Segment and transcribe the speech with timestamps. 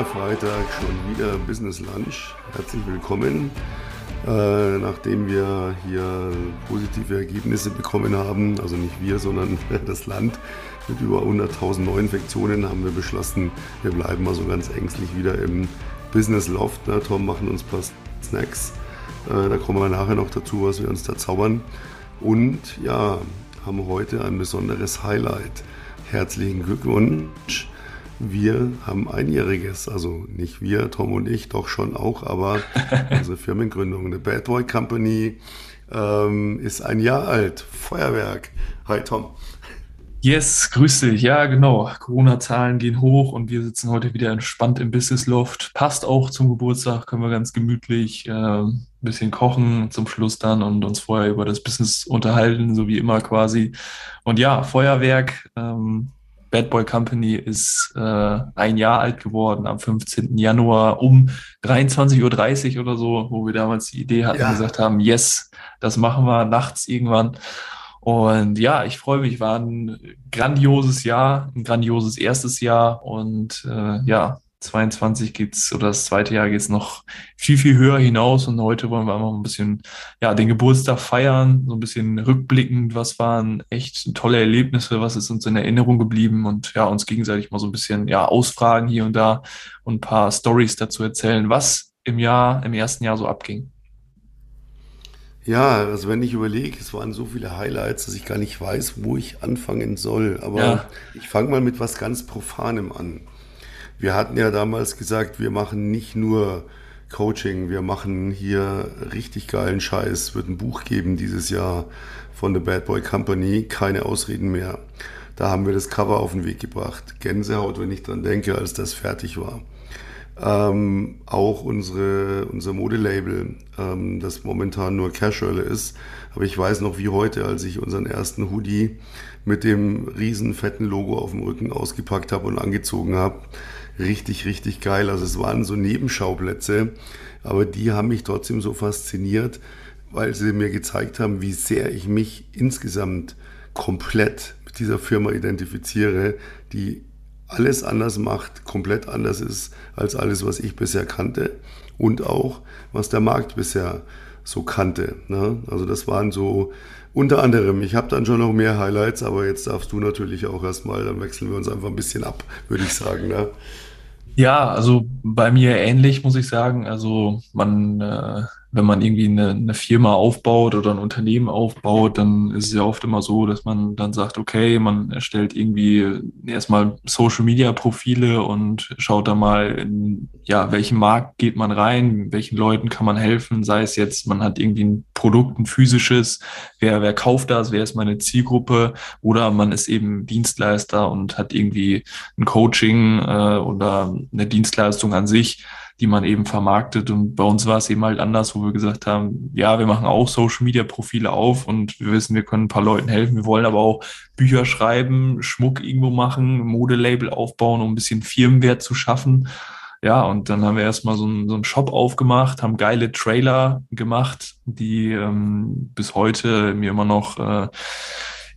[0.00, 2.34] wieder Freitag, schon wieder Business Lunch.
[2.54, 3.50] Herzlich willkommen.
[4.26, 6.32] Äh, nachdem wir hier
[6.70, 10.38] positive Ergebnisse bekommen haben, also nicht wir, sondern das Land
[10.88, 13.50] mit über 100.000 Neuinfektionen, haben wir beschlossen,
[13.82, 15.68] wir bleiben mal so ganz ängstlich wieder im
[16.12, 16.86] Business Loft.
[16.88, 17.02] Ne?
[17.06, 17.80] Tom, machen uns ein paar
[18.22, 18.72] Snacks.
[19.28, 21.60] Äh, da kommen wir nachher noch dazu, was wir uns da zaubern.
[22.20, 23.18] Und ja,
[23.66, 25.62] haben heute ein besonderes Highlight.
[26.10, 27.68] Herzlichen Glückwunsch
[28.20, 32.60] wir haben einjähriges, also nicht wir, Tom und ich, doch schon auch, aber
[33.10, 35.38] unsere Firmengründung, eine Bad Boy Company,
[35.90, 37.60] ähm, ist ein Jahr alt.
[37.60, 38.50] Feuerwerk.
[38.86, 39.30] Hi Tom.
[40.22, 41.22] Yes, grüß dich.
[41.22, 41.90] Ja, genau.
[41.98, 45.72] Corona-Zahlen gehen hoch und wir sitzen heute wieder entspannt im Business Loft.
[45.72, 50.62] Passt auch zum Geburtstag, können wir ganz gemütlich äh, ein bisschen kochen zum Schluss dann
[50.62, 53.72] und uns vorher über das Business unterhalten, so wie immer quasi.
[54.22, 55.50] Und ja, Feuerwerk.
[55.56, 56.10] Ähm,
[56.50, 60.36] Bad Boy Company ist äh, ein Jahr alt geworden am 15.
[60.36, 61.28] Januar um
[61.64, 64.50] 23.30 Uhr oder so, wo wir damals die Idee hatten, ja.
[64.50, 67.36] gesagt haben, yes, das machen wir nachts irgendwann.
[68.00, 69.98] Und ja, ich freue mich, war ein
[70.32, 76.50] grandioses Jahr, ein grandioses erstes Jahr und äh, ja, 22 geht's oder das zweite Jahr
[76.50, 77.04] geht's noch
[77.36, 79.82] viel, viel höher hinaus und heute wollen wir einfach ein bisschen,
[80.20, 85.30] ja, den Geburtstag feiern, so ein bisschen rückblickend, was waren echt tolle Erlebnisse, was ist
[85.30, 89.06] uns in Erinnerung geblieben und ja, uns gegenseitig mal so ein bisschen, ja, ausfragen hier
[89.06, 89.42] und da
[89.84, 93.72] und ein paar Stories dazu erzählen, was im Jahr, im ersten Jahr so abging.
[95.44, 99.02] Ja, also wenn ich überlege, es waren so viele Highlights, dass ich gar nicht weiß,
[99.02, 100.38] wo ich anfangen soll.
[100.42, 100.84] Aber ja.
[101.14, 103.22] ich fange mal mit was ganz Profanem an.
[104.00, 106.64] Wir hatten ja damals gesagt, wir machen nicht nur
[107.12, 110.34] Coaching, wir machen hier richtig geilen Scheiß.
[110.34, 111.84] Wird ein Buch geben dieses Jahr
[112.32, 114.78] von The Bad Boy Company, keine Ausreden mehr.
[115.36, 117.20] Da haben wir das Cover auf den Weg gebracht.
[117.20, 119.60] Gänsehaut, wenn ich dran denke, als das fertig war.
[120.40, 125.94] Ähm, auch unsere, unser Modelabel, ähm, das momentan nur Casual ist.
[126.34, 128.96] Aber ich weiß noch wie heute, als ich unseren ersten Hoodie
[129.44, 133.40] mit dem riesen fetten Logo auf dem Rücken ausgepackt habe und angezogen habe
[134.00, 135.10] richtig, richtig geil.
[135.10, 136.90] Also es waren so Nebenschauplätze,
[137.42, 139.60] aber die haben mich trotzdem so fasziniert,
[140.10, 143.36] weil sie mir gezeigt haben, wie sehr ich mich insgesamt
[143.74, 146.34] komplett mit dieser Firma identifiziere,
[146.72, 147.04] die
[147.46, 151.56] alles anders macht, komplett anders ist als alles, was ich bisher kannte
[151.98, 152.62] und auch,
[152.92, 154.02] was der Markt bisher
[154.44, 155.16] so kannte.
[155.28, 155.62] Ne?
[155.68, 156.72] Also das waren so
[157.12, 160.62] unter anderem, ich habe dann schon noch mehr Highlights, aber jetzt darfst du natürlich auch
[160.62, 163.28] erstmal, dann wechseln wir uns einfach ein bisschen ab, würde ich sagen.
[163.28, 163.48] Ne?
[164.36, 166.86] Ja, also bei mir ähnlich, muss ich sagen.
[166.86, 168.42] Also man äh,
[168.72, 172.82] wenn man irgendwie eine, eine Firma aufbaut oder ein Unternehmen aufbaut, dann ist es ja
[172.82, 178.42] oft immer so, dass man dann sagt, okay, man erstellt irgendwie erstmal Social Media Profile
[178.42, 183.16] und schaut da mal, in, ja, welchen Markt geht man rein, welchen Leuten kann man
[183.16, 186.38] helfen, sei es jetzt, man hat irgendwie ein Produkt, ein physisches,
[186.78, 191.52] wer, wer kauft das, wer ist meine Zielgruppe oder man ist eben Dienstleister und hat
[191.52, 192.04] irgendwie
[192.38, 195.64] ein Coaching äh, oder eine Dienstleistung an sich
[196.00, 197.10] die man eben vermarktet.
[197.10, 200.06] Und bei uns war es eben halt anders, wo wir gesagt haben, ja, wir machen
[200.06, 203.36] auch Social Media Profile auf und wir wissen, wir können ein paar Leuten helfen.
[203.36, 204.00] Wir wollen aber auch
[204.36, 209.48] Bücher schreiben, Schmuck irgendwo machen, Modelabel aufbauen, um ein bisschen Firmenwert zu schaffen.
[210.02, 213.82] Ja, und dann haben wir erstmal so einen, so einen Shop aufgemacht, haben geile Trailer
[213.90, 217.68] gemacht, die ähm, bis heute mir immer noch äh,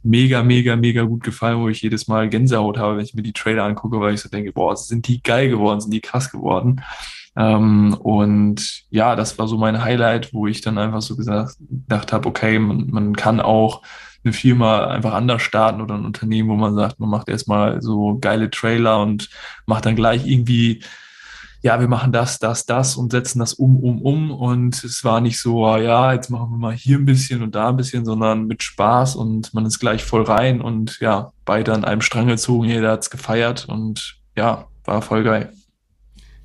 [0.03, 3.33] mega, mega, mega gut gefallen, wo ich jedes Mal Gänsehaut habe, wenn ich mir die
[3.33, 6.81] Trailer angucke, weil ich so denke, boah, sind die geil geworden, sind die krass geworden.
[7.35, 12.13] Ähm, und ja, das war so mein Highlight, wo ich dann einfach so gesagt, gedacht
[12.13, 13.81] habe, okay, man, man kann auch
[14.23, 18.17] eine Firma einfach anders starten oder ein Unternehmen, wo man sagt, man macht erstmal so
[18.19, 19.29] geile Trailer und
[19.65, 20.81] macht dann gleich irgendwie,
[21.61, 24.31] ja, wir machen das, das, das und setzen das um, um, um.
[24.31, 27.55] Und es war nicht so, ah, ja, jetzt machen wir mal hier ein bisschen und
[27.55, 31.73] da ein bisschen, sondern mit Spaß und man ist gleich voll rein und ja, beide
[31.73, 35.53] an einem Strang gezogen, jeder hat's gefeiert und ja, war voll geil.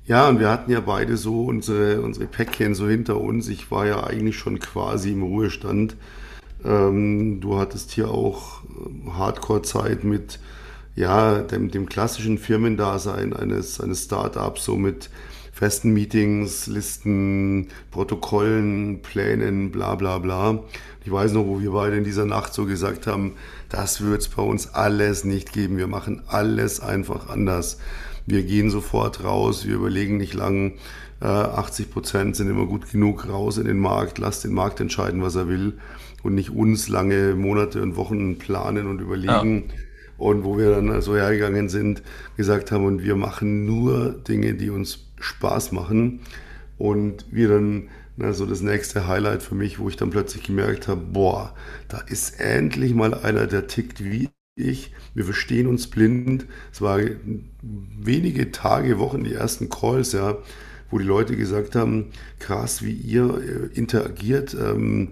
[0.09, 3.47] Ja, und wir hatten ja beide so unsere, unsere Päckchen so hinter uns.
[3.47, 5.95] Ich war ja eigentlich schon quasi im Ruhestand.
[6.65, 10.39] Ähm, du hattest hier auch ähm, Hardcore-Zeit mit
[10.95, 15.11] ja, dem, dem klassischen Firmendasein eines, eines Startups, so mit
[15.59, 20.63] festen Meetings, Listen, Protokollen, Plänen, bla bla bla.
[21.03, 23.33] Ich weiß noch, wo wir beide in dieser Nacht so gesagt haben,
[23.67, 25.77] das wird es bei uns alles nicht geben.
[25.77, 27.77] Wir machen alles einfach anders.
[28.25, 30.75] Wir gehen sofort raus, wir überlegen nicht lang.
[31.19, 34.17] 80 äh, Prozent sind immer gut genug raus in den Markt.
[34.17, 35.73] Lass den Markt entscheiden, was er will
[36.23, 39.65] und nicht uns lange Monate und Wochen planen und überlegen.
[40.17, 42.01] Und wo wir dann so hergegangen sind,
[42.37, 46.21] gesagt haben, und wir machen nur Dinge, die uns Spaß machen.
[46.77, 50.87] Und wir dann, na, so das nächste Highlight für mich, wo ich dann plötzlich gemerkt
[50.87, 51.53] habe, boah,
[51.87, 54.93] da ist endlich mal einer, der tickt wie ich.
[55.13, 56.45] Wir verstehen uns blind.
[56.71, 56.99] Es war
[57.61, 60.37] wenige Tage, Wochen, die ersten Calls, ja,
[60.89, 62.07] wo die Leute gesagt haben,
[62.39, 64.53] krass, wie ihr äh, interagiert.
[64.53, 65.09] Ähm,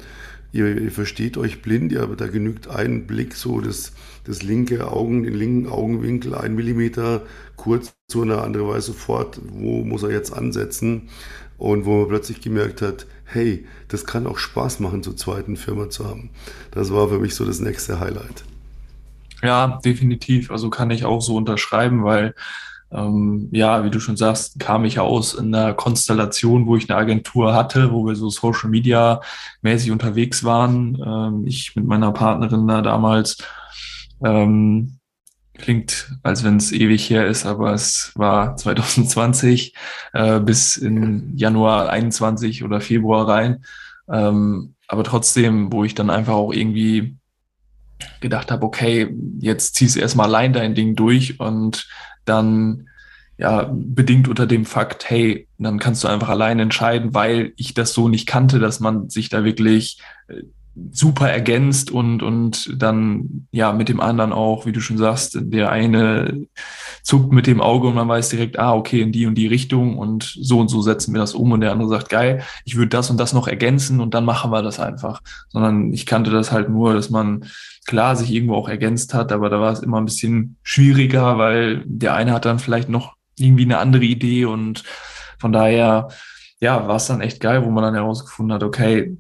[0.58, 3.94] ihr, ihr, versteht euch blind, aber da genügt ein Blick, so das,
[4.26, 7.22] das linke Augen, den linken Augenwinkel, ein Millimeter
[7.56, 11.10] kurz zu einer anderen weiß sofort, wo muss er jetzt ansetzen.
[11.58, 15.90] Und wo man plötzlich gemerkt hat, hey, das kann auch Spaß machen, zur zweiten Firma
[15.90, 16.30] zu haben.
[16.70, 18.44] Das war für mich so das nächste Highlight.
[19.42, 20.52] Ja, definitiv.
[20.52, 22.36] Also kann ich auch so unterschreiben, weil
[22.92, 26.98] ähm, ja, wie du schon sagst, kam ich aus in einer Konstellation, wo ich eine
[26.98, 29.22] Agentur hatte, wo wir so Social Media
[29.62, 30.98] mäßig unterwegs waren.
[31.06, 33.38] Ähm, ich mit meiner Partnerin da damals.
[34.24, 34.98] Ähm,
[35.58, 39.74] klingt, als wenn es ewig her ist, aber es war 2020
[40.14, 43.66] äh, bis in Januar 21 oder Februar rein.
[44.10, 47.18] Ähm, aber trotzdem, wo ich dann einfach auch irgendwie
[48.22, 51.88] gedacht habe, okay, jetzt ziehst du erstmal allein dein Ding durch und
[52.28, 52.88] dann
[53.38, 57.94] ja, bedingt unter dem Fakt, hey, dann kannst du einfach allein entscheiden, weil ich das
[57.94, 60.42] so nicht kannte, dass man sich da wirklich äh,
[60.92, 65.72] super ergänzt und, und dann ja mit dem anderen auch, wie du schon sagst, der
[65.72, 66.46] eine
[67.04, 69.98] zuckt mit dem Auge und man weiß direkt, ah, okay, in die und die Richtung
[69.98, 72.90] und so und so setzen wir das um und der andere sagt, geil, ich würde
[72.90, 75.22] das und das noch ergänzen und dann machen wir das einfach.
[75.50, 77.46] Sondern ich kannte das halt nur, dass man
[77.86, 81.84] klar sich irgendwo auch ergänzt hat, aber da war es immer ein bisschen schwieriger, weil
[81.86, 84.84] der eine hat dann vielleicht noch irgendwie eine andere Idee und
[85.40, 86.10] von daher
[86.60, 89.16] ja, war es dann echt geil, wo man dann herausgefunden hat, okay,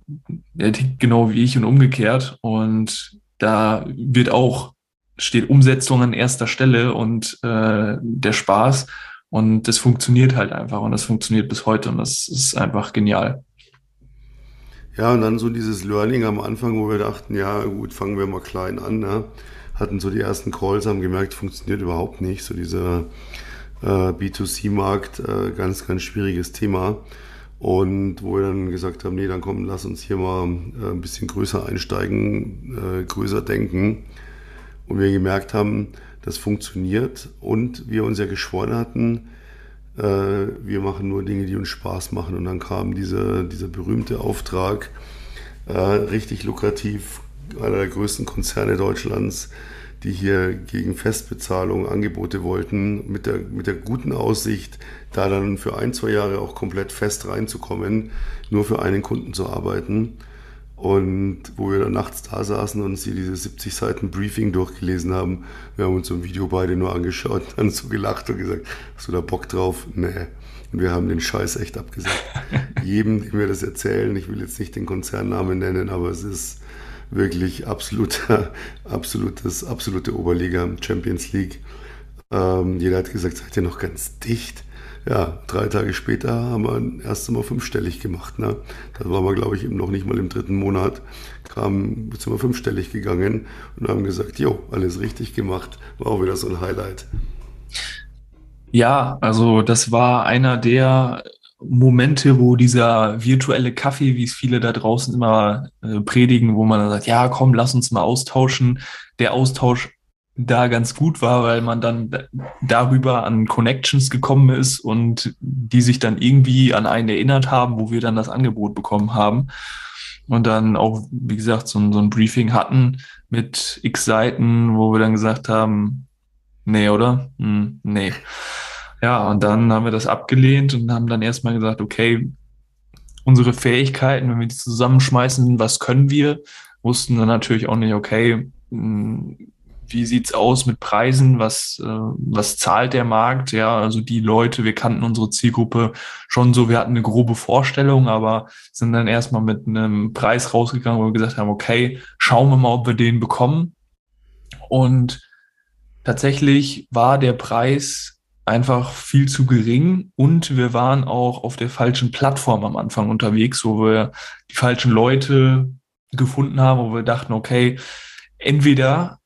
[0.58, 2.38] er tickt genau wie ich und umgekehrt.
[2.42, 4.74] Und da wird auch,
[5.18, 8.88] steht Umsetzung an erster Stelle und äh, der Spaß.
[9.30, 13.44] Und das funktioniert halt einfach und das funktioniert bis heute und das ist einfach genial.
[14.96, 18.26] Ja, und dann so dieses Learning am Anfang, wo wir dachten, ja gut, fangen wir
[18.26, 19.00] mal klein an.
[19.00, 19.26] Ne?
[19.76, 22.44] Hatten so die ersten Calls, haben gemerkt, funktioniert überhaupt nicht.
[22.44, 23.06] So dieser
[23.84, 26.98] äh, B2C-Markt, äh, ganz, ganz schwieriges Thema.
[27.60, 31.02] Und wo wir dann gesagt haben, nee, dann komm, lass uns hier mal äh, ein
[31.02, 34.06] bisschen größer einsteigen, äh, größer denken.
[34.88, 35.90] Und wir gemerkt haben,
[36.22, 37.30] das funktioniert.
[37.40, 39.30] Und wir uns ja geschworen hatten,
[39.98, 42.38] äh, wir machen nur Dinge, die uns Spaß machen.
[42.38, 44.92] Und dann kam dieser, dieser berühmte Auftrag,
[45.66, 47.22] äh, richtig lukrativ,
[47.60, 49.50] einer der größten Konzerne Deutschlands,
[50.04, 54.78] die hier gegen Festbezahlung Angebote wollten, mit der, mit der guten Aussicht,
[55.12, 58.12] da dann für ein, zwei Jahre auch komplett fest reinzukommen,
[58.50, 60.18] nur für einen Kunden zu arbeiten.
[60.76, 65.46] Und wo wir dann nachts da saßen und sie diese 70 Seiten Briefing durchgelesen haben,
[65.76, 69.08] wir haben uns so ein Video beide nur angeschaut, dann so gelacht und gesagt, hast
[69.08, 69.88] du da Bock drauf?
[69.96, 70.28] Nee.
[70.72, 72.24] Und wir haben den Scheiß echt abgesagt.
[72.84, 76.60] Jedem, dem wir das erzählen, ich will jetzt nicht den Konzernnamen nennen, aber es ist
[77.12, 78.52] wirklich absoluter,
[78.84, 81.62] absolutes, absolute Oberliga, Champions League.
[82.32, 84.64] Ähm, jeder hat gesagt, seid ihr noch ganz dicht?
[85.10, 88.40] Ja, drei Tage später haben wir erst einmal fünfstellig gemacht.
[88.40, 88.58] Ne?
[89.00, 91.02] Da waren wir, glaube ich, noch nicht mal im dritten Monat.
[91.48, 93.46] Kam, sind wir fünfstellig gegangen
[93.80, 95.80] und haben gesagt, jo, alles richtig gemacht.
[95.98, 97.06] War auch wieder so ein Highlight.
[98.72, 101.24] Ja, also das war einer der
[101.60, 106.80] Momente, wo dieser virtuelle Kaffee, wie es viele da draußen immer äh, predigen, wo man
[106.80, 108.80] dann sagt, ja, komm, lass uns mal austauschen,
[109.20, 109.90] der Austausch
[110.38, 112.12] da ganz gut war, weil man dann
[112.62, 117.90] darüber an Connections gekommen ist und die sich dann irgendwie an einen erinnert haben, wo
[117.90, 119.48] wir dann das Angebot bekommen haben.
[120.28, 122.98] Und dann auch, wie gesagt, so, so ein Briefing hatten
[123.30, 126.08] mit x Seiten, wo wir dann gesagt haben,
[126.66, 127.32] nee, oder?
[127.40, 128.14] Hm, nee.
[129.02, 132.32] Ja, und dann haben wir das abgelehnt und haben dann erstmal gesagt, okay,
[133.24, 136.40] unsere Fähigkeiten, wenn wir die zusammenschmeißen, was können wir?
[136.82, 139.52] Wussten dann natürlich auch nicht, okay, hm,
[139.90, 141.40] wie sieht's aus mit Preisen?
[141.40, 143.52] Was, äh, was zahlt der Markt?
[143.52, 145.94] Ja, also die Leute, wir kannten unsere Zielgruppe
[146.28, 151.00] schon so, wir hatten eine grobe Vorstellung, aber sind dann erstmal mit einem Preis rausgegangen,
[151.00, 153.76] wo wir gesagt haben, okay, schauen wir mal, ob wir den bekommen.
[154.70, 155.22] Und
[156.04, 158.17] tatsächlich war der Preis
[158.48, 163.66] einfach viel zu gering und wir waren auch auf der falschen Plattform am Anfang unterwegs,
[163.66, 164.12] wo wir
[164.50, 165.70] die falschen Leute
[166.14, 167.78] gefunden haben, wo wir dachten, okay,
[168.38, 169.20] entweder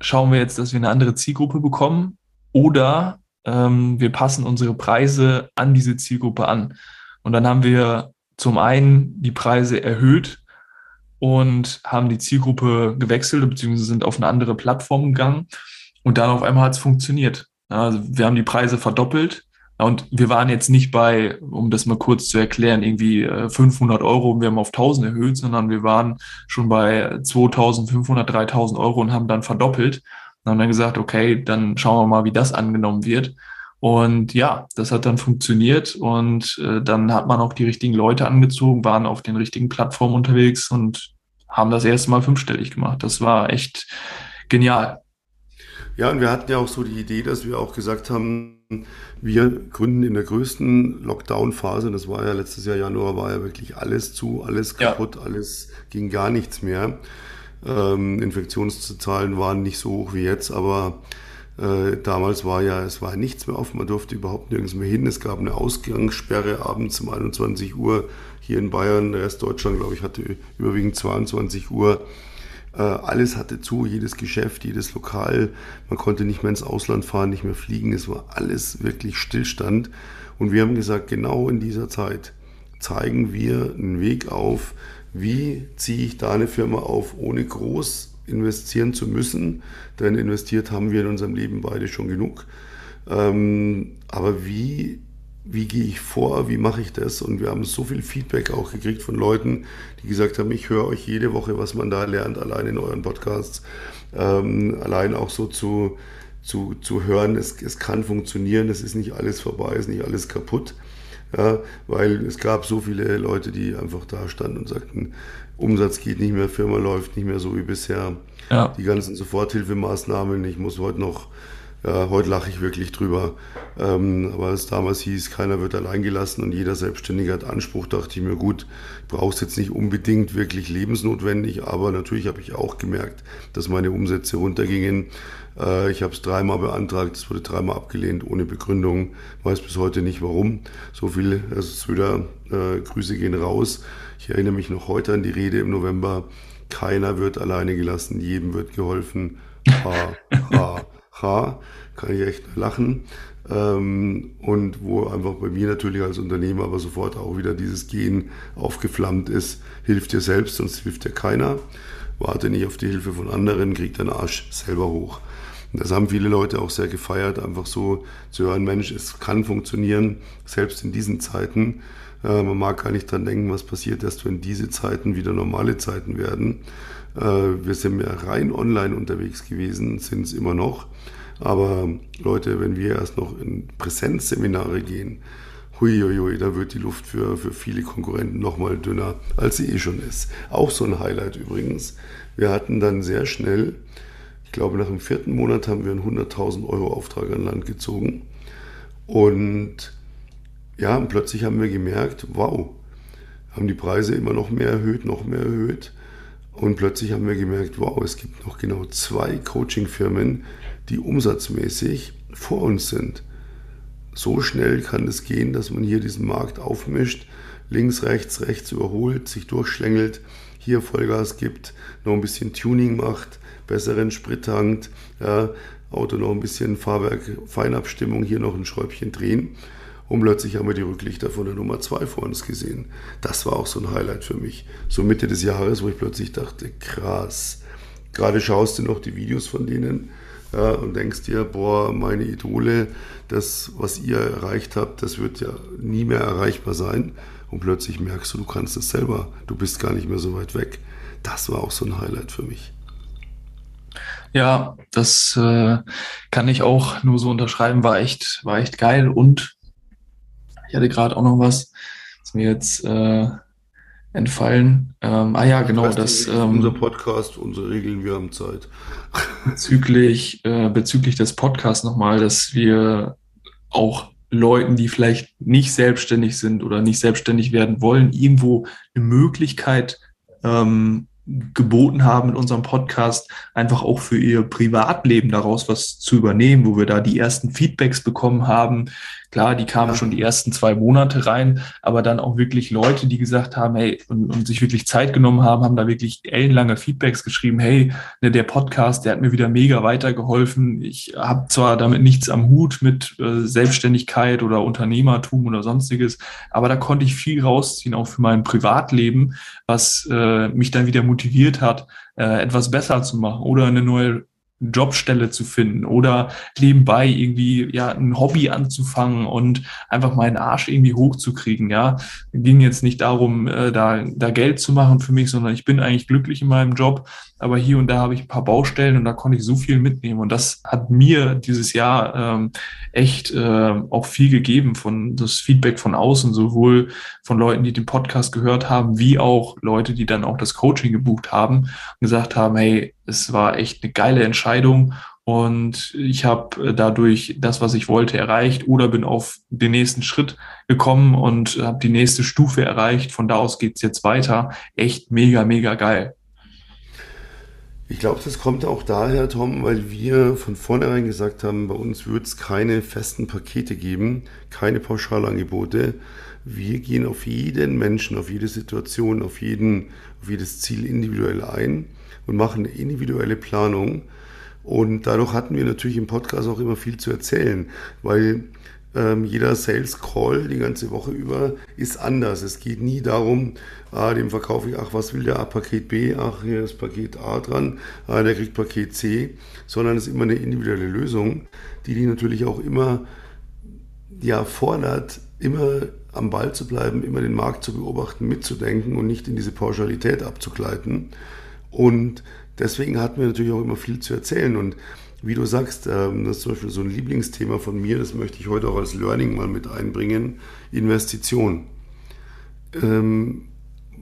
[0.00, 2.18] schauen wir jetzt, dass wir eine andere Zielgruppe bekommen
[2.52, 6.74] oder ähm, wir passen unsere Preise an diese Zielgruppe an.
[7.22, 10.42] Und dann haben wir zum einen die Preise erhöht
[11.20, 15.46] und haben die Zielgruppe gewechselt, beziehungsweise sind auf eine andere Plattform gegangen.
[16.02, 17.46] Und dann auf einmal hat es funktioniert.
[17.72, 19.44] Also wir haben die Preise verdoppelt.
[19.78, 24.04] Und wir waren jetzt nicht bei, um das mal kurz zu erklären, irgendwie 500 äh,
[24.04, 29.00] Euro und wir haben auf 1000 erhöht, sondern wir waren schon bei 2500, 3000 Euro
[29.00, 30.02] und haben dann verdoppelt.
[30.44, 33.34] Und haben dann gesagt, okay, dann schauen wir mal, wie das angenommen wird.
[33.80, 38.28] Und ja, das hat dann funktioniert und äh, dann hat man auch die richtigen Leute
[38.28, 41.12] angezogen, waren auf den richtigen Plattformen unterwegs und
[41.48, 43.02] haben das erste Mal fünfstellig gemacht.
[43.02, 43.88] Das war echt
[44.48, 45.00] genial.
[45.96, 48.58] Ja, und wir hatten ja auch so die Idee, dass wir auch gesagt haben,
[49.20, 53.76] wir gründen in der größten Lockdown-Phase, das war ja letztes Jahr Januar, war ja wirklich
[53.76, 55.22] alles zu, alles kaputt, ja.
[55.22, 56.98] alles ging gar nichts mehr.
[57.64, 61.02] Ähm, Infektionszahlen waren nicht so hoch wie jetzt, aber
[61.58, 65.06] äh, damals war ja, es war nichts mehr offen, man durfte überhaupt nirgends mehr hin.
[65.06, 68.08] Es gab eine Ausgangssperre abends um 21 Uhr
[68.40, 69.12] hier in Bayern.
[69.12, 72.04] Der Rest Deutschland, glaube ich, hatte überwiegend 22 Uhr.
[72.74, 75.50] Äh, alles hatte zu, jedes Geschäft, jedes Lokal.
[75.88, 77.92] Man konnte nicht mehr ins Ausland fahren, nicht mehr fliegen.
[77.92, 79.90] Es war alles wirklich Stillstand.
[80.38, 82.32] Und wir haben gesagt, genau in dieser Zeit
[82.78, 84.74] zeigen wir einen Weg auf,
[85.12, 89.62] wie ziehe ich da eine Firma auf, ohne groß investieren zu müssen,
[90.00, 92.46] denn investiert haben wir in unserem Leben beide schon genug.
[93.08, 95.00] Ähm, aber wie,
[95.44, 97.20] wie gehe ich vor, wie mache ich das?
[97.20, 99.64] Und wir haben so viel Feedback auch gekriegt von Leuten,
[100.02, 103.02] die gesagt haben, ich höre euch jede Woche, was man da lernt, allein in euren
[103.02, 103.62] Podcasts,
[104.14, 105.98] ähm, allein auch so zu,
[106.42, 110.04] zu, zu hören, es, es kann funktionieren, es ist nicht alles vorbei, es ist nicht
[110.04, 110.74] alles kaputt.
[111.36, 115.14] Ja, weil es gab so viele Leute, die einfach da standen und sagten,
[115.56, 118.16] Umsatz geht nicht mehr, Firma läuft nicht mehr so wie bisher.
[118.50, 118.68] Ja.
[118.76, 121.28] Die ganzen Soforthilfemaßnahmen, ich muss heute noch,
[121.84, 123.34] ja, heute lache ich wirklich drüber.
[123.78, 128.20] Ähm, aber es damals hieß, keiner wird allein gelassen und jeder Selbstständige hat Anspruch, dachte
[128.20, 128.66] ich mir, gut,
[129.08, 134.36] brauchst jetzt nicht unbedingt wirklich lebensnotwendig, aber natürlich habe ich auch gemerkt, dass meine Umsätze
[134.36, 135.06] runtergingen.
[135.58, 139.14] Äh, ich habe es dreimal beantragt, es wurde dreimal abgelehnt, ohne Begründung.
[139.42, 140.60] Weiß bis heute nicht warum.
[140.92, 143.84] So viel, es ist wieder, äh, Grüße gehen raus.
[144.20, 146.28] Ich erinnere mich noch heute an die Rede im November.
[146.68, 149.38] Keiner wird alleine gelassen, jedem wird geholfen.
[149.84, 150.16] Ha,
[150.52, 150.86] ha,
[151.20, 151.60] ha.
[151.96, 153.04] Kann ich echt lachen.
[153.50, 158.30] Ähm, und wo einfach bei mir natürlich als Unternehmer aber sofort auch wieder dieses Gen
[158.54, 161.58] aufgeflammt ist, hilft dir selbst, sonst hilft dir keiner.
[162.18, 165.20] Warte nicht auf die Hilfe von anderen, krieg deinen Arsch selber hoch.
[165.72, 169.44] Und das haben viele Leute auch sehr gefeiert, einfach so zu hören, Mensch, es kann
[169.44, 171.82] funktionieren, selbst in diesen Zeiten.
[172.24, 175.76] Äh, man mag gar nicht dran denken, was passiert erst, wenn diese Zeiten wieder normale
[175.76, 176.60] Zeiten werden.
[177.16, 180.86] Äh, wir sind ja rein online unterwegs gewesen, sind es immer noch.
[181.40, 181.88] Aber
[182.22, 185.18] Leute, wenn wir erst noch in Präsenzseminare gehen,
[185.80, 190.00] huiuiui, da wird die Luft für, für viele Konkurrenten nochmal dünner, als sie eh schon
[190.00, 190.30] ist.
[190.50, 191.96] Auch so ein Highlight übrigens.
[192.36, 193.74] Wir hatten dann sehr schnell,
[194.44, 198.22] ich glaube nach dem vierten Monat haben wir einen 100.000 Euro Auftrag an Land gezogen.
[199.06, 199.92] Und
[200.78, 202.70] ja, und plötzlich haben wir gemerkt, wow,
[203.50, 205.92] haben die Preise immer noch mehr erhöht, noch mehr erhöht.
[206.52, 210.44] Und plötzlich haben wir gemerkt, wow, es gibt noch genau zwei Coaching-Firmen,
[210.88, 213.22] die umsatzmäßig vor uns sind.
[214.14, 217.26] So schnell kann es gehen, dass man hier diesen Markt aufmischt,
[217.70, 220.20] links, rechts, rechts überholt, sich durchschlängelt,
[220.58, 221.72] hier Vollgas gibt,
[222.04, 225.50] noch ein bisschen Tuning macht, besseren Sprit tankt, ja,
[225.90, 229.56] Auto noch ein bisschen Fahrwerk, Feinabstimmung, hier noch ein Schräubchen drehen
[230.12, 232.90] und plötzlich haben wir die Rücklichter von der Nummer 2 vor uns gesehen.
[233.22, 234.66] Das war auch so ein Highlight für mich.
[234.90, 237.62] So Mitte des Jahres, wo ich plötzlich dachte, krass.
[238.12, 240.10] Gerade schaust du noch die Videos von denen
[240.52, 242.88] ja, und denkst dir, boah, meine Idole,
[243.28, 245.48] das, was ihr erreicht habt, das wird ja
[245.80, 247.12] nie mehr erreichbar sein.
[247.50, 249.32] Und plötzlich merkst du, du kannst es selber.
[249.46, 250.78] Du bist gar nicht mehr so weit weg.
[251.22, 252.74] Das war auch so ein Highlight für mich.
[254.34, 255.78] Ja, das äh,
[256.30, 257.82] kann ich auch nur so unterschreiben.
[257.82, 259.56] War echt, war echt geil und
[260.72, 261.70] ich hatte gerade auch noch was,
[262.22, 263.28] ist mir jetzt äh,
[264.14, 264.94] entfallen.
[265.02, 266.26] Ähm, ah ja, genau, das.
[266.26, 268.68] Ähm, unser Podcast, unsere Regeln, wir haben Zeit.
[269.44, 273.16] Bezüglich, äh, bezüglich des Podcasts nochmal, dass wir
[273.68, 280.00] auch Leuten, die vielleicht nicht selbstständig sind oder nicht selbstständig werden wollen, irgendwo eine Möglichkeit
[280.42, 286.64] ähm, geboten haben in unserem Podcast, einfach auch für ihr Privatleben daraus was zu übernehmen,
[286.64, 288.86] wo wir da die ersten Feedbacks bekommen haben,
[289.32, 289.94] Klar, die kamen ja.
[289.96, 293.98] schon die ersten zwei Monate rein, aber dann auch wirklich Leute, die gesagt haben, hey,
[294.08, 298.30] und, und sich wirklich Zeit genommen haben, haben da wirklich ellenlange Feedbacks geschrieben, hey, ne,
[298.30, 300.82] der Podcast, der hat mir wieder mega weitergeholfen.
[300.82, 306.18] Ich habe zwar damit nichts am Hut mit äh, Selbstständigkeit oder Unternehmertum oder sonstiges,
[306.50, 309.36] aber da konnte ich viel rausziehen, auch für mein Privatleben,
[309.66, 311.86] was äh, mich dann wieder motiviert hat,
[312.16, 314.26] äh, etwas besser zu machen oder eine neue
[314.62, 320.94] Jobstelle zu finden oder nebenbei irgendwie ja ein Hobby anzufangen und einfach meinen Arsch irgendwie
[320.94, 321.70] hochzukriegen.
[321.70, 321.96] Ja,
[322.32, 325.80] ging jetzt nicht darum, äh, da da Geld zu machen für mich, sondern ich bin
[325.80, 327.08] eigentlich glücklich in meinem Job.
[327.38, 329.80] Aber hier und da habe ich ein paar Baustellen und da konnte ich so viel
[329.80, 332.52] mitnehmen und das hat mir dieses Jahr ähm,
[332.92, 336.90] echt äh, auch viel gegeben von das Feedback von außen, sowohl
[337.24, 340.92] von Leuten, die den Podcast gehört haben, wie auch Leute, die dann auch das Coaching
[340.92, 344.94] gebucht haben und gesagt haben, hey es war echt eine geile Entscheidung
[345.24, 350.02] und ich habe äh, dadurch das, was ich wollte, erreicht oder bin auf den nächsten
[350.02, 353.12] Schritt gekommen und habe die nächste Stufe erreicht.
[353.12, 354.50] Von da aus geht's jetzt weiter.
[354.74, 356.14] Echt mega, mega geil.
[357.88, 362.06] Ich glaube, das kommt auch daher, Tom, weil wir von vornherein gesagt haben, bei uns
[362.06, 365.94] wird es keine festen Pakete geben, keine Pauschalangebote.
[366.44, 369.86] Wir gehen auf jeden Menschen, auf jede Situation, auf, jeden,
[370.20, 371.86] auf jedes Ziel individuell ein
[372.26, 374.02] und machen eine individuelle Planung.
[374.64, 377.68] Und dadurch hatten wir natürlich im Podcast auch immer viel zu erzählen,
[378.02, 378.44] weil
[378.94, 382.42] ähm, jeder Sales Call die ganze Woche über ist anders.
[382.42, 383.54] Es geht nie darum,
[383.90, 387.18] ah, dem verkaufe ich, ach, was will der, ah, Paket B, ach, hier ist Paket
[387.18, 389.34] A dran, ah, der kriegt Paket C,
[389.66, 391.46] sondern es ist immer eine individuelle Lösung,
[391.86, 393.06] die die natürlich auch immer
[394.20, 399.28] ja, fordert, immer am Ball zu bleiben, immer den Markt zu beobachten, mitzudenken und nicht
[399.28, 401.08] in diese Pauschalität abzugleiten.
[401.70, 402.22] Und
[402.58, 404.56] deswegen hatten wir natürlich auch immer viel zu erzählen.
[404.56, 404.76] Und
[405.22, 408.38] wie du sagst, ähm, das ist zum Beispiel so ein Lieblingsthema von mir, das möchte
[408.40, 410.40] ich heute auch als Learning mal mit einbringen,
[410.70, 411.64] Investition.
[412.82, 413.46] Ähm,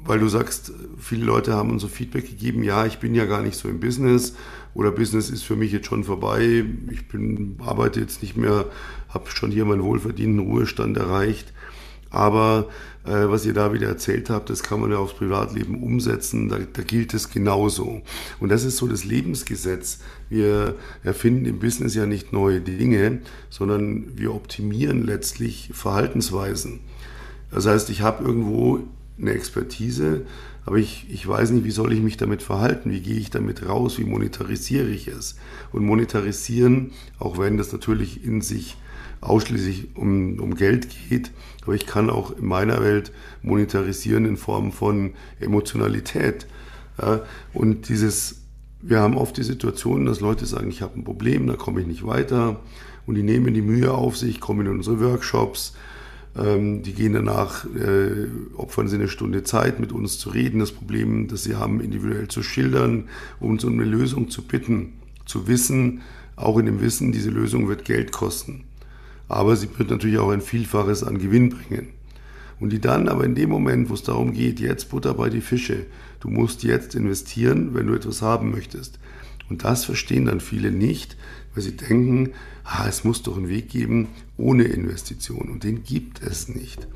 [0.03, 3.43] weil du sagst, viele Leute haben uns so Feedback gegeben, ja, ich bin ja gar
[3.43, 4.35] nicht so im Business
[4.73, 8.67] oder Business ist für mich jetzt schon vorbei, ich bin, arbeite jetzt nicht mehr,
[9.09, 11.53] habe schon hier meinen wohlverdienten Ruhestand erreicht.
[12.11, 12.69] Aber
[13.05, 16.59] äh, was ihr da wieder erzählt habt, das kann man ja aufs Privatleben umsetzen, da,
[16.59, 18.03] da gilt es genauso.
[18.41, 20.01] Und das ist so das Lebensgesetz.
[20.29, 26.81] Wir erfinden im Business ja nicht neue Dinge, sondern wir optimieren letztlich Verhaltensweisen.
[27.51, 28.81] Das heißt, ich habe irgendwo
[29.19, 30.23] eine Expertise,
[30.67, 33.67] aber ich, ich weiß nicht, wie soll ich mich damit verhalten, wie gehe ich damit
[33.67, 35.37] raus, wie monetarisiere ich es.
[35.73, 38.77] Und monetarisieren, auch wenn das natürlich in sich
[39.21, 41.31] ausschließlich um, um Geld geht,
[41.63, 46.47] aber ich kann auch in meiner Welt monetarisieren in Form von Emotionalität.
[47.01, 48.43] Ja, und dieses,
[48.81, 51.87] wir haben oft die Situation, dass Leute sagen, ich habe ein Problem, da komme ich
[51.87, 52.61] nicht weiter.
[53.07, 55.75] Und die nehmen die Mühe auf sich, kommen in unsere Workshops,
[56.39, 60.71] ähm, die gehen danach, äh, opfern sie eine Stunde Zeit, mit uns zu reden, das
[60.71, 63.09] Problem, das sie haben, individuell zu schildern,
[63.41, 64.93] uns um eine Lösung zu bitten,
[65.25, 66.03] zu wissen,
[66.37, 68.65] auch in dem Wissen, diese Lösung wird Geld kosten
[69.31, 71.89] aber sie wird natürlich auch ein Vielfaches an Gewinn bringen.
[72.59, 75.41] Und die dann aber in dem Moment, wo es darum geht, jetzt Butter bei die
[75.41, 75.87] Fische,
[76.21, 78.99] du musst jetzt investieren, wenn du etwas haben möchtest.
[79.49, 81.17] Und das verstehen dann viele nicht,
[81.55, 82.31] weil sie denken,
[82.65, 85.49] ah, es muss doch einen Weg geben ohne Investition.
[85.49, 86.87] Und den gibt es nicht.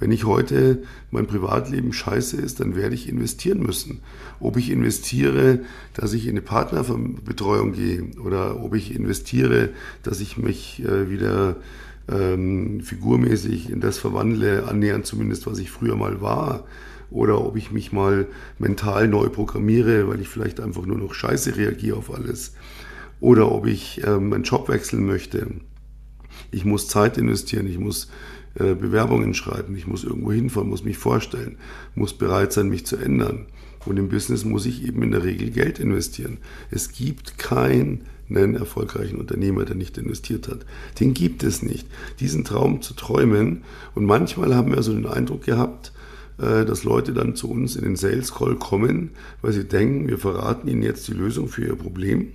[0.00, 4.00] Wenn ich heute mein Privatleben scheiße ist, dann werde ich investieren müssen.
[4.40, 5.60] Ob ich investiere,
[5.94, 9.70] dass ich in eine Partnerbetreuung gehe oder ob ich investiere,
[10.02, 11.56] dass ich mich äh, wieder
[12.08, 16.64] ähm, figurmäßig in das verwandle, annähernd zumindest, was ich früher mal war.
[17.10, 18.26] Oder ob ich mich mal
[18.58, 22.54] mental neu programmiere, weil ich vielleicht einfach nur noch scheiße reagiere auf alles.
[23.20, 25.46] Oder ob ich ähm, meinen Job wechseln möchte.
[26.50, 28.08] Ich muss Zeit investieren, ich muss
[28.56, 31.56] äh, Bewerbungen schreiben, ich muss irgendwo hinfahren, muss mich vorstellen,
[31.94, 33.46] muss bereit sein, mich zu ändern.
[33.86, 36.38] Und im Business muss ich eben in der Regel Geld investieren.
[36.70, 40.64] Es gibt keinen erfolgreichen Unternehmer, der nicht investiert hat.
[41.00, 41.86] Den gibt es nicht.
[42.20, 43.62] Diesen Traum zu träumen.
[43.94, 45.92] Und manchmal haben wir so den Eindruck gehabt,
[46.38, 49.10] äh, dass Leute dann zu uns in den Sales Call kommen,
[49.42, 52.32] weil sie denken, wir verraten ihnen jetzt die Lösung für ihr Problem.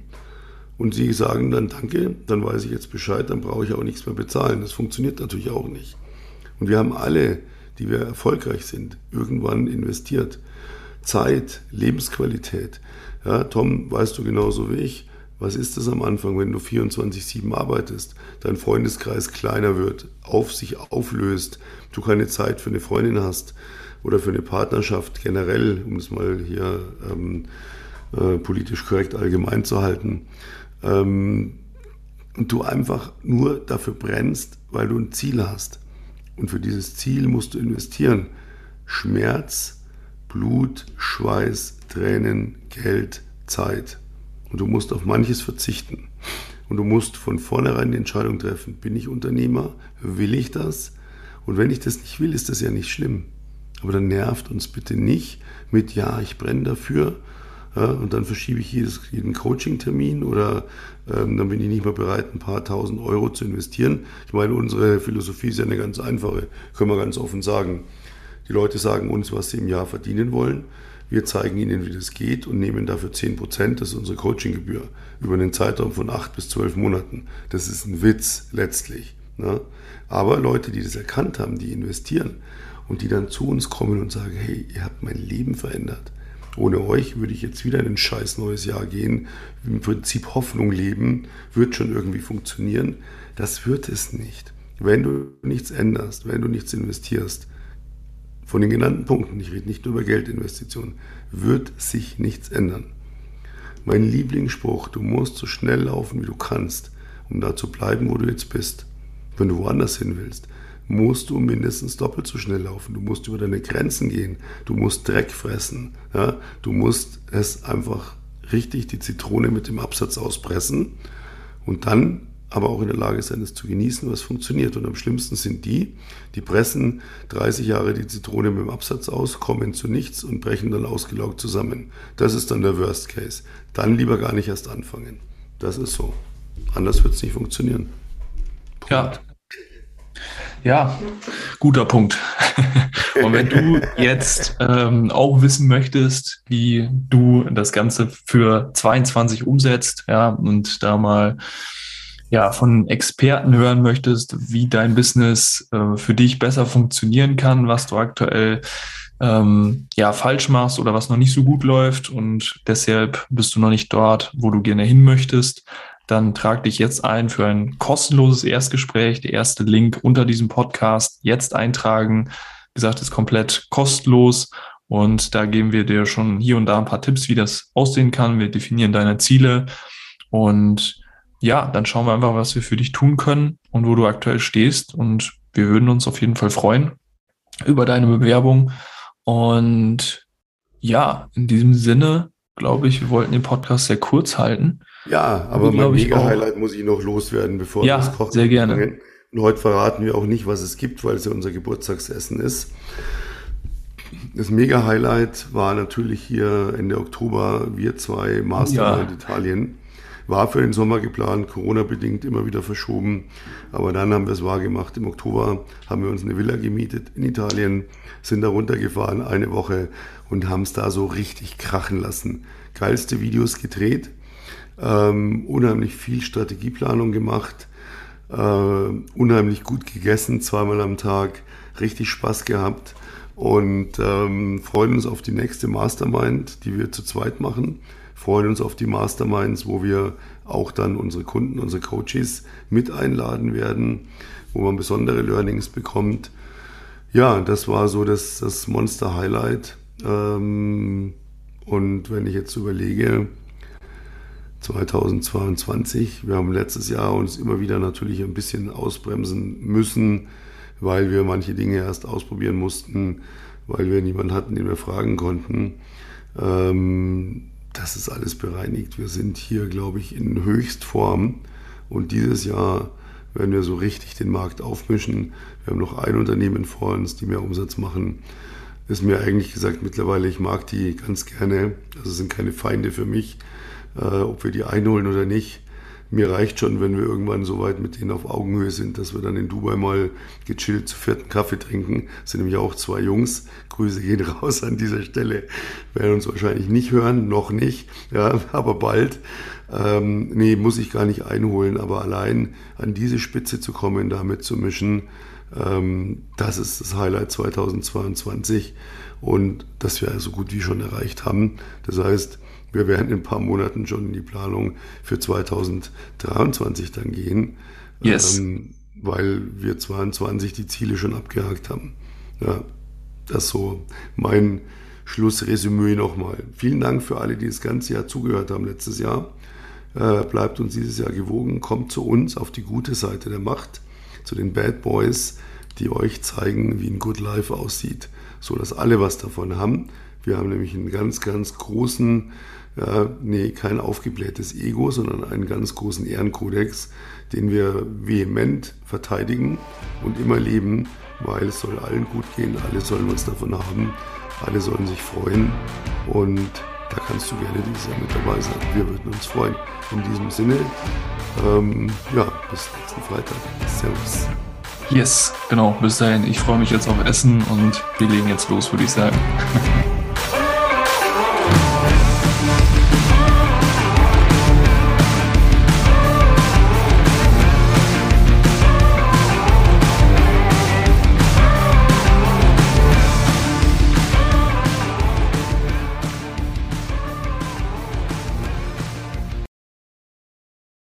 [0.77, 4.05] Und sie sagen dann, danke, dann weiß ich jetzt Bescheid, dann brauche ich auch nichts
[4.05, 4.61] mehr bezahlen.
[4.61, 5.97] Das funktioniert natürlich auch nicht.
[6.59, 7.39] Und wir haben alle,
[7.77, 10.39] die wir erfolgreich sind, irgendwann investiert.
[11.01, 12.81] Zeit, Lebensqualität.
[13.25, 17.53] Ja, Tom, weißt du genauso wie ich, was ist das am Anfang, wenn du 24-7
[17.53, 21.59] arbeitest, dein Freundeskreis kleiner wird, auf sich auflöst,
[21.93, 23.53] du keine Zeit für eine Freundin hast
[24.03, 27.45] oder für eine Partnerschaft generell, um es mal hier ähm,
[28.11, 30.27] äh, politisch korrekt allgemein zu halten.
[30.83, 31.53] Ähm,
[32.37, 35.79] und du einfach nur dafür brennst, weil du ein Ziel hast.
[36.39, 38.27] Und für dieses Ziel musst du investieren.
[38.85, 39.81] Schmerz,
[40.29, 43.99] Blut, Schweiß, Tränen, Geld, Zeit.
[44.49, 46.07] Und du musst auf manches verzichten.
[46.69, 49.75] Und du musst von vornherein die Entscheidung treffen, bin ich Unternehmer?
[50.01, 50.93] Will ich das?
[51.45, 53.25] Und wenn ich das nicht will, ist das ja nicht schlimm.
[53.81, 57.19] Aber dann nervt uns bitte nicht mit, ja, ich brenne dafür.
[57.79, 60.65] Ja, und dann verschiebe ich jedes, jeden Coaching-Termin oder
[61.09, 64.05] ähm, dann bin ich nicht mehr bereit, ein paar tausend Euro zu investieren.
[64.27, 67.85] Ich meine, unsere Philosophie ist ja eine ganz einfache, können wir ganz offen sagen.
[68.49, 70.65] Die Leute sagen uns, was sie im Jahr verdienen wollen.
[71.09, 74.83] Wir zeigen ihnen, wie das geht und nehmen dafür 10 Prozent, das ist unsere Coachinggebühr,
[75.21, 77.27] über einen Zeitraum von acht bis zwölf Monaten.
[77.47, 79.15] Das ist ein Witz letztlich.
[79.37, 79.61] Ne?
[80.09, 82.41] Aber Leute, die das erkannt haben, die investieren
[82.89, 86.11] und die dann zu uns kommen und sagen, hey, ihr habt mein Leben verändert.
[86.59, 89.27] Ohne euch würde ich jetzt wieder in ein scheiß neues Jahr gehen,
[89.65, 92.97] im Prinzip Hoffnung leben, wird schon irgendwie funktionieren.
[93.37, 94.53] Das wird es nicht.
[94.77, 97.47] Wenn du nichts änderst, wenn du nichts investierst,
[98.45, 100.95] von den genannten Punkten, ich rede nicht nur über Geldinvestitionen,
[101.31, 102.87] wird sich nichts ändern.
[103.85, 106.91] Mein Lieblingsspruch, du musst so schnell laufen, wie du kannst,
[107.29, 108.85] um da zu bleiben, wo du jetzt bist.
[109.37, 110.49] Wenn du woanders hin willst,
[110.89, 112.95] musst du mindestens doppelt so schnell laufen.
[112.95, 114.37] Du musst über deine Grenzen gehen.
[114.65, 115.93] Du musst Dreck fressen.
[116.13, 116.37] Ja?
[116.61, 118.15] Du musst es einfach
[118.51, 120.93] richtig die Zitrone mit dem Absatz auspressen
[121.65, 124.75] und dann aber auch in der Lage sein, es zu genießen, was funktioniert.
[124.75, 125.95] Und am schlimmsten sind die,
[126.33, 130.71] die pressen 30 Jahre die Zitrone mit dem Absatz aus, kommen zu nichts und brechen
[130.71, 131.91] dann ausgelaugt zusammen.
[132.15, 133.43] Das ist dann der Worst Case.
[133.73, 135.19] Dann lieber gar nicht erst anfangen.
[135.59, 136.13] Das ist so.
[136.73, 137.89] Anders wird es nicht funktionieren.
[138.79, 138.91] Punkt.
[138.91, 139.28] Ja.
[140.63, 140.97] Ja,
[141.59, 142.17] guter Punkt.
[143.23, 150.05] Und wenn du jetzt ähm, auch wissen möchtest, wie du das Ganze für 22 umsetzt,
[150.07, 151.37] ja, und da mal
[152.29, 157.87] ja, von Experten hören möchtest, wie dein Business äh, für dich besser funktionieren kann, was
[157.87, 158.61] du aktuell
[159.19, 163.59] ähm, ja falsch machst oder was noch nicht so gut läuft und deshalb bist du
[163.59, 165.63] noch nicht dort, wo du gerne hin möchtest,
[166.09, 169.21] dann trag dich jetzt ein für ein kostenloses Erstgespräch.
[169.21, 172.29] Der erste Link unter diesem Podcast jetzt eintragen.
[172.29, 174.49] Wie gesagt, ist komplett kostenlos
[174.87, 178.11] und da geben wir dir schon hier und da ein paar Tipps, wie das aussehen
[178.11, 178.39] kann.
[178.39, 179.67] Wir definieren deine Ziele
[180.31, 180.99] und
[181.41, 184.39] ja, dann schauen wir einfach, was wir für dich tun können und wo du aktuell
[184.39, 184.93] stehst.
[184.93, 186.91] Und wir würden uns auf jeden Fall freuen
[187.65, 188.71] über deine Bewerbung.
[189.23, 190.25] Und
[190.79, 194.81] ja, in diesem Sinne, glaube ich, wir wollten den Podcast sehr kurz halten.
[195.09, 198.73] Ja, aber mein Mega-Highlight muss ich noch loswerden, bevor ja, wir das Kochen sehr gerne.
[198.73, 198.99] Anfangen.
[199.31, 202.71] Und heute verraten wir auch nicht, was es gibt, weil es ja unser Geburtstagsessen ist.
[204.33, 209.15] Das Mega-Highlight war natürlich hier Ende Oktober, wir zwei Mastermind ja.
[209.15, 209.77] Italien.
[210.27, 213.25] War für den Sommer geplant, Corona-bedingt immer wieder verschoben.
[213.71, 214.95] Aber dann haben wir es wahrgemacht.
[214.97, 217.85] Im Oktober haben wir uns eine Villa gemietet in Italien,
[218.21, 219.89] sind da runtergefahren eine Woche
[220.29, 222.45] und haben es da so richtig krachen lassen.
[222.75, 224.11] Geilste Videos gedreht,
[224.81, 227.67] ähm, unheimlich viel Strategieplanung gemacht,
[228.29, 231.41] äh, unheimlich gut gegessen, zweimal am Tag,
[231.79, 232.95] richtig Spaß gehabt
[233.35, 237.79] und ähm, freuen uns auf die nächste Mastermind, die wir zu zweit machen
[238.19, 240.13] freuen uns auf die Masterminds, wo wir
[240.43, 244.09] auch dann unsere Kunden, unsere Coaches mit einladen werden,
[244.53, 246.29] wo man besondere Learnings bekommt.
[247.13, 249.77] Ja, das war so das, das Monster Highlight.
[250.03, 251.13] Ähm,
[251.65, 253.27] und wenn ich jetzt überlege,
[254.61, 260.27] 2022, wir haben letztes Jahr uns immer wieder natürlich ein bisschen ausbremsen müssen,
[260.79, 263.21] weil wir manche Dinge erst ausprobieren mussten,
[263.67, 265.75] weil wir niemanden hatten, den wir fragen konnten.
[266.37, 267.43] Ähm,
[267.73, 268.97] das ist alles bereinigt.
[268.97, 271.35] Wir sind hier, glaube ich, in Höchstform.
[271.89, 272.91] Und dieses Jahr
[273.33, 275.33] werden wir so richtig den Markt aufmischen.
[275.63, 278.19] Wir haben noch ein Unternehmen vor uns, die mehr Umsatz machen.
[278.87, 281.73] Ist mir eigentlich gesagt mittlerweile, ich mag die ganz gerne.
[281.97, 283.37] Also sind keine Feinde für mich,
[283.95, 285.61] äh, ob wir die einholen oder nicht
[286.11, 289.21] mir reicht schon, wenn wir irgendwann so weit mit denen auf Augenhöhe sind, dass wir
[289.21, 290.09] dann in Dubai mal
[290.45, 292.07] gechillt zu vierten Kaffee trinken.
[292.21, 293.45] Das sind nämlich auch zwei Jungs.
[293.69, 295.43] Grüße gehen raus an dieser Stelle.
[295.93, 299.19] Werden uns wahrscheinlich nicht hören, noch nicht, ja, aber bald.
[299.71, 304.23] Ähm, nee, muss ich gar nicht einholen, aber allein an diese Spitze zu kommen, da
[304.23, 305.03] mitzumischen,
[305.55, 308.73] ähm, das ist das Highlight 2022
[309.21, 311.57] und das wir so gut wie schon erreicht haben.
[311.85, 312.39] Das heißt,
[312.71, 317.57] wir werden in ein paar Monaten schon in die Planung für 2023 dann gehen,
[318.01, 318.37] yes.
[318.37, 321.93] ähm, weil wir 22 die Ziele schon abgehakt haben.
[322.39, 322.63] Ja,
[323.25, 324.61] das ist so mein
[325.05, 326.43] Schlussresümee nochmal.
[326.55, 329.33] Vielen Dank für alle, die das ganze Jahr zugehört haben letztes Jahr.
[329.95, 333.81] Äh, bleibt uns dieses Jahr gewogen, kommt zu uns auf die gute Seite der Macht,
[334.23, 335.37] zu den Bad Boys,
[335.79, 339.89] die euch zeigen, wie ein Good Life aussieht, so dass alle was davon haben.
[340.23, 342.31] Wir haben nämlich einen ganz, ganz großen,
[342.77, 346.89] äh, nee, kein aufgeblähtes Ego, sondern einen ganz großen Ehrenkodex,
[347.33, 349.57] den wir vehement verteidigen
[350.03, 350.87] und immer leben,
[351.21, 353.93] weil es soll allen gut gehen, alle sollen was davon haben,
[354.45, 355.51] alle sollen sich freuen
[356.07, 356.49] und
[356.89, 358.55] da kannst du gerne dieses Jahr mit dabei sein.
[358.73, 359.55] Wir würden uns freuen.
[359.91, 360.57] In diesem Sinne,
[361.45, 363.37] ähm, ja, bis nächsten Freitag.
[363.67, 364.27] Servus.
[364.89, 366.23] Yes, genau, bis dahin.
[366.27, 369.15] Ich freue mich jetzt auf Essen und wir legen jetzt los, würde ich sagen.